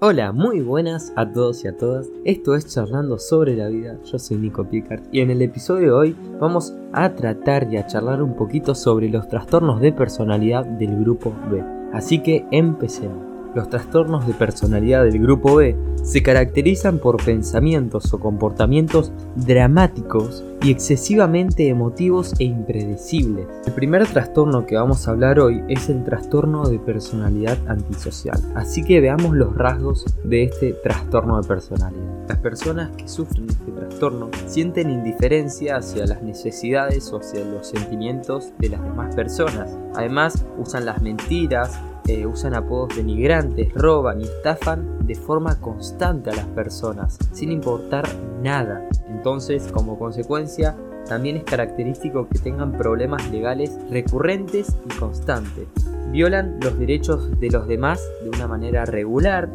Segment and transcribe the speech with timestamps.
[0.00, 2.08] Hola, muy buenas a todos y a todas.
[2.24, 3.96] Esto es Charlando sobre la vida.
[4.04, 7.86] Yo soy Nico Picard y en el episodio de hoy vamos a tratar y a
[7.86, 11.62] charlar un poquito sobre los trastornos de personalidad del grupo B.
[11.92, 13.33] Así que empecemos.
[13.54, 20.72] Los trastornos de personalidad del grupo B se caracterizan por pensamientos o comportamientos dramáticos y
[20.72, 23.46] excesivamente emotivos e impredecibles.
[23.64, 28.40] El primer trastorno que vamos a hablar hoy es el trastorno de personalidad antisocial.
[28.56, 32.28] Así que veamos los rasgos de este trastorno de personalidad.
[32.28, 38.52] Las personas que sufren este trastorno sienten indiferencia hacia las necesidades o hacia los sentimientos
[38.58, 39.76] de las demás personas.
[39.94, 46.34] Además, usan las mentiras, eh, usan apodos denigrantes, roban y estafan de forma constante a
[46.34, 48.06] las personas, sin importar
[48.42, 48.86] nada.
[49.08, 50.76] Entonces, como consecuencia,
[51.08, 55.68] también es característico que tengan problemas legales recurrentes y constantes.
[56.10, 59.48] Violan los derechos de los demás de una manera regular,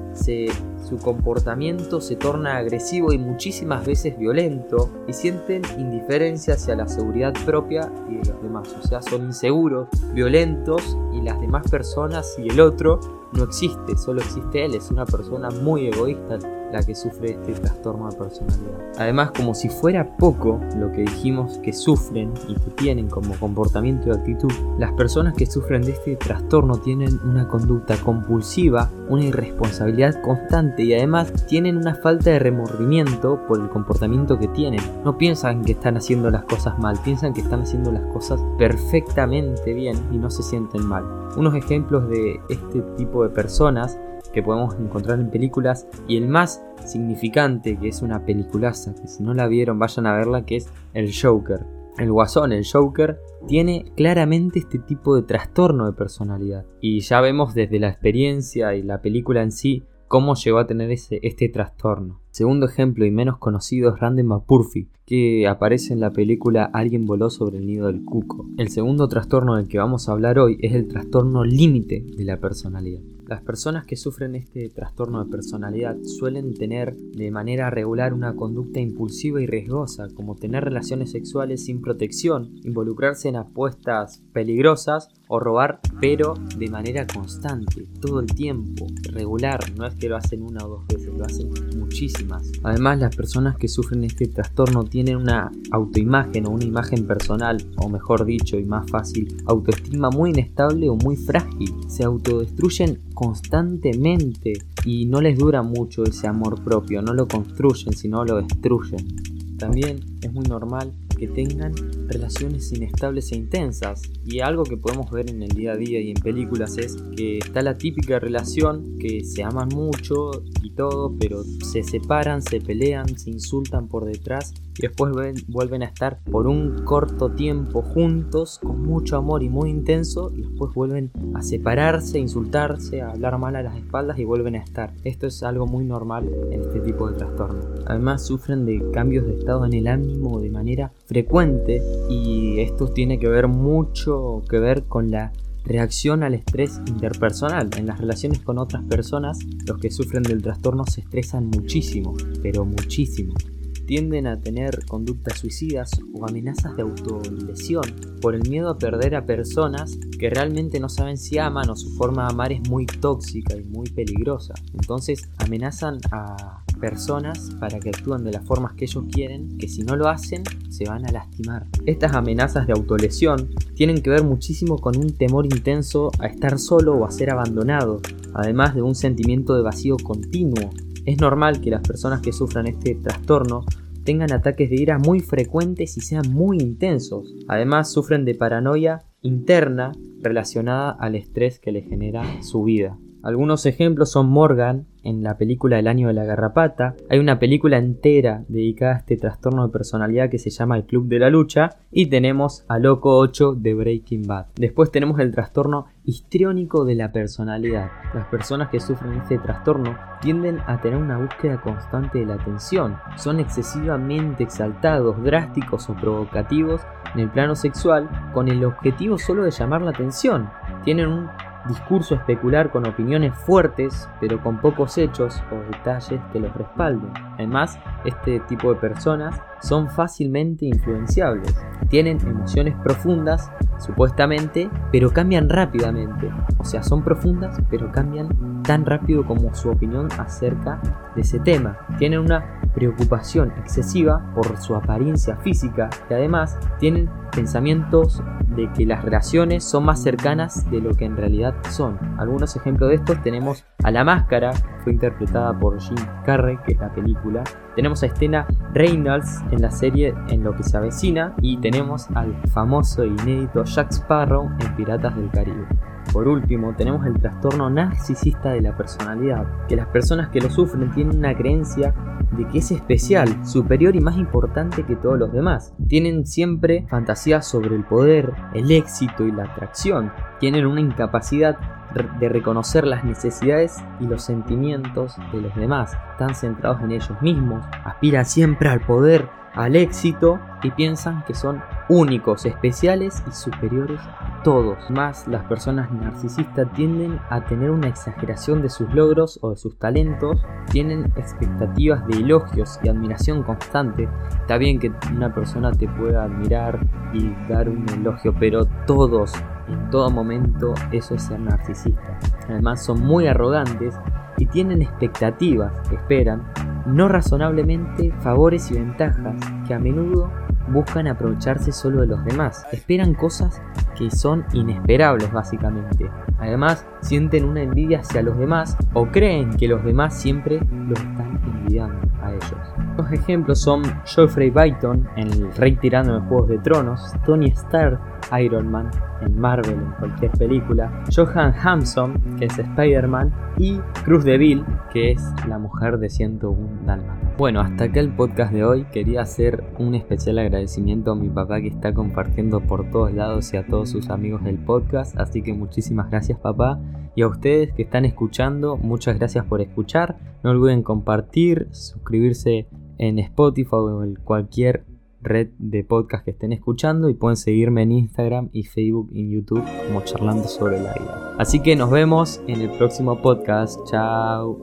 [0.90, 7.34] su comportamiento se torna agresivo y muchísimas veces violento y sienten indiferencia hacia la seguridad
[7.46, 8.76] propia y de los demás.
[8.82, 13.00] O sea, son inseguros, violentos y las demás personas y el otro
[13.34, 16.40] no existe, solo existe él, es una persona muy egoísta
[16.72, 18.80] la que sufre este trastorno de personalidad.
[18.98, 24.10] Además, como si fuera poco lo que dijimos que sufren y que tienen como comportamiento
[24.10, 30.22] y actitud, las personas que sufren de este trastorno tienen una conducta compulsiva, una irresponsabilidad
[30.22, 34.82] constante y además tienen una falta de remordimiento por el comportamiento que tienen.
[35.04, 39.74] No piensan que están haciendo las cosas mal, piensan que están haciendo las cosas perfectamente
[39.74, 41.04] bien y no se sienten mal.
[41.38, 43.98] Unos ejemplos de este tipo de personas
[44.34, 49.24] que podemos encontrar en películas y el más significante que es una peliculaza que si
[49.24, 51.66] no la vieron vayan a verla que es el Joker.
[51.98, 57.54] El Guasón, el Joker, tiene claramente este tipo de trastorno de personalidad y ya vemos
[57.54, 62.20] desde la experiencia y la película en sí cómo llegó a tener ese, este trastorno.
[62.32, 67.30] Segundo ejemplo y menos conocido es Randy McPurphy, que aparece en la película Alguien voló
[67.30, 68.48] sobre el nido del cuco.
[68.58, 72.38] El segundo trastorno del que vamos a hablar hoy es el trastorno límite de la
[72.38, 73.02] personalidad.
[73.30, 78.80] Las personas que sufren este trastorno de personalidad suelen tener de manera regular una conducta
[78.80, 85.80] impulsiva y riesgosa, como tener relaciones sexuales sin protección, involucrarse en apuestas peligrosas o robar,
[86.02, 90.70] pero de manera constante, todo el tiempo, regular, no es que lo hacen una o
[90.70, 92.52] dos veces, lo hacen muchísimas.
[92.64, 97.90] Además, las personas que sufren este trastorno tienen una autoimagen o una imagen personal, o
[97.90, 104.54] mejor dicho y más fácil, autoestima muy inestable o muy frágil, se autodestruyen constantemente
[104.86, 109.58] y no les dura mucho ese amor propio, no lo construyen, sino lo destruyen.
[109.58, 111.74] También es muy normal que tengan
[112.10, 114.02] relaciones inestables e intensas.
[114.26, 117.38] Y algo que podemos ver en el día a día y en películas es que
[117.38, 120.32] está la típica relación que se aman mucho
[120.62, 125.14] y todo, pero se separan, se pelean, se insultan por detrás y después
[125.48, 130.44] vuelven a estar por un corto tiempo juntos con mucho amor y muy intenso y
[130.44, 134.60] después vuelven a separarse, a insultarse, a hablar mal a las espaldas y vuelven a
[134.60, 134.94] estar.
[135.04, 137.60] Esto es algo muy normal en este tipo de trastorno.
[137.88, 143.20] Además sufren de cambios de estado en el ánimo de manera frecuente y esto tiene
[143.20, 145.32] que ver mucho que ver con la
[145.64, 147.70] reacción al estrés interpersonal.
[147.78, 152.66] En las relaciones con otras personas, los que sufren del trastorno se estresan muchísimo, pero
[152.66, 153.34] muchísimo
[153.90, 157.82] tienden a tener conductas suicidas o amenazas de autolesión
[158.22, 161.96] por el miedo a perder a personas que realmente no saben si aman o su
[161.96, 164.54] forma de amar es muy tóxica y muy peligrosa.
[164.76, 169.84] Entonces amenazan a personas para que actúen de las formas que ellos quieren, que si
[169.84, 171.66] no lo hacen se van a lastimar.
[171.86, 176.94] Estas amenazas de autolesión tienen que ver muchísimo con un temor intenso a estar solo
[176.96, 178.02] o a ser abandonado,
[178.34, 180.70] además de un sentimiento de vacío continuo
[181.10, 183.66] es normal que las personas que sufran este trastorno
[184.04, 187.34] tengan ataques de ira muy frecuentes y sean muy intensos.
[187.48, 189.92] Además, sufren de paranoia interna
[190.22, 192.98] relacionada al estrés que le genera su vida.
[193.24, 196.96] Algunos ejemplos son Morgan en la película El año de la garrapata.
[197.10, 201.08] Hay una película entera dedicada a este trastorno de personalidad que se llama El Club
[201.08, 201.78] de la Lucha.
[201.92, 204.48] Y tenemos a Loco 8 de Breaking Bad.
[204.56, 207.90] Después tenemos el trastorno histriónico de la personalidad.
[208.14, 212.98] Las personas que sufren este trastorno tienden a tener una búsqueda constante de la atención.
[213.16, 216.82] Son excesivamente exaltados, drásticos o provocativos
[217.14, 220.50] en el plano sexual con el objetivo solo de llamar la atención.
[220.84, 221.30] Tienen un
[221.68, 227.12] discurso especular con opiniones fuertes, pero con pocos hechos o detalles que los respalden.
[227.36, 231.56] Además, este tipo de personas son fácilmente influenciables.
[231.90, 236.30] Tienen emociones profundas, supuestamente, pero cambian rápidamente.
[236.58, 240.82] O sea, son profundas, pero cambian tan rápido como su opinión acerca
[241.16, 241.78] de ese tema.
[241.98, 248.22] Tienen una preocupación excesiva por su apariencia física y además tienen pensamientos
[248.56, 252.00] de que las relaciones son más cercanas de lo que en realidad son.
[252.18, 254.54] Algunos ejemplos de estos tenemos a La Máscara,
[254.84, 257.44] fue interpretada por Jim Carrey, que es la película.
[257.76, 262.36] Tenemos a Estena Reynolds en la serie En lo que se avecina y tenemos al
[262.50, 265.68] famoso e inédito Jack Sparrow en Piratas del Caribe.
[266.12, 270.92] Por último, tenemos el trastorno narcisista de la personalidad, que las personas que lo sufren
[270.92, 271.94] tienen una creencia
[272.32, 275.74] de que es especial, superior y más importante que todos los demás.
[275.88, 280.12] Tienen siempre fantasías sobre el poder, el éxito y la atracción.
[280.40, 281.58] Tienen una incapacidad
[282.20, 285.98] de reconocer las necesidades y los sentimientos de los demás.
[286.12, 291.62] Están centrados en ellos mismos, aspiran siempre al poder, al éxito y piensan que son
[291.88, 294.00] únicos, especiales y superiores
[294.44, 294.90] todos.
[294.90, 299.78] Más las personas narcisistas tienden a tener una exageración de sus logros o de sus
[299.78, 300.42] talentos,
[300.72, 304.08] tienen expectativas de elogios y admiración constante.
[304.42, 306.80] Está bien que una persona te pueda admirar
[307.14, 309.34] y dar un elogio, pero todos,
[309.68, 312.20] en todo momento, eso es ser narcisista.
[312.48, 313.96] Además son muy arrogantes
[314.38, 316.52] y tienen expectativas, esperan,
[316.86, 319.36] no razonablemente favores y ventajas
[319.68, 320.32] que a menudo
[320.70, 322.66] buscan aprovecharse solo de los demás.
[322.72, 323.62] Esperan cosas
[324.00, 326.10] que son inesperables básicamente.
[326.40, 331.40] Además, sienten una envidia hacia los demás o creen que los demás siempre los están
[331.46, 332.74] envidiando a ellos.
[332.98, 338.00] Los ejemplos son Geoffrey Byton El Rey Tirano de Juegos de Tronos, Tony Stark,
[338.40, 338.90] Iron Man
[339.22, 345.22] en Marvel en cualquier película, Johan Hampson, que es Spider-Man, y Cruz Deville, que es
[345.48, 347.38] la mujer de 101 Dalmatas.
[347.38, 348.86] Bueno, hasta acá el podcast de hoy.
[348.92, 353.58] Quería hacer un especial agradecimiento a mi papá que está compartiendo por todos lados y
[353.58, 355.18] a todos sus amigos del podcast.
[355.18, 356.82] Así que muchísimas gracias papá.
[357.16, 360.18] Y a ustedes que están escuchando, muchas gracias por escuchar.
[360.44, 362.68] No olviden compartir, suscribirse
[362.98, 364.86] en Spotify o en cualquier
[365.22, 369.64] red de podcast que estén escuchando y pueden seguirme en Instagram y Facebook y YouTube
[369.88, 371.36] como charlando sobre la vida.
[371.38, 373.80] Así que nos vemos en el próximo podcast.
[373.90, 374.58] Chao.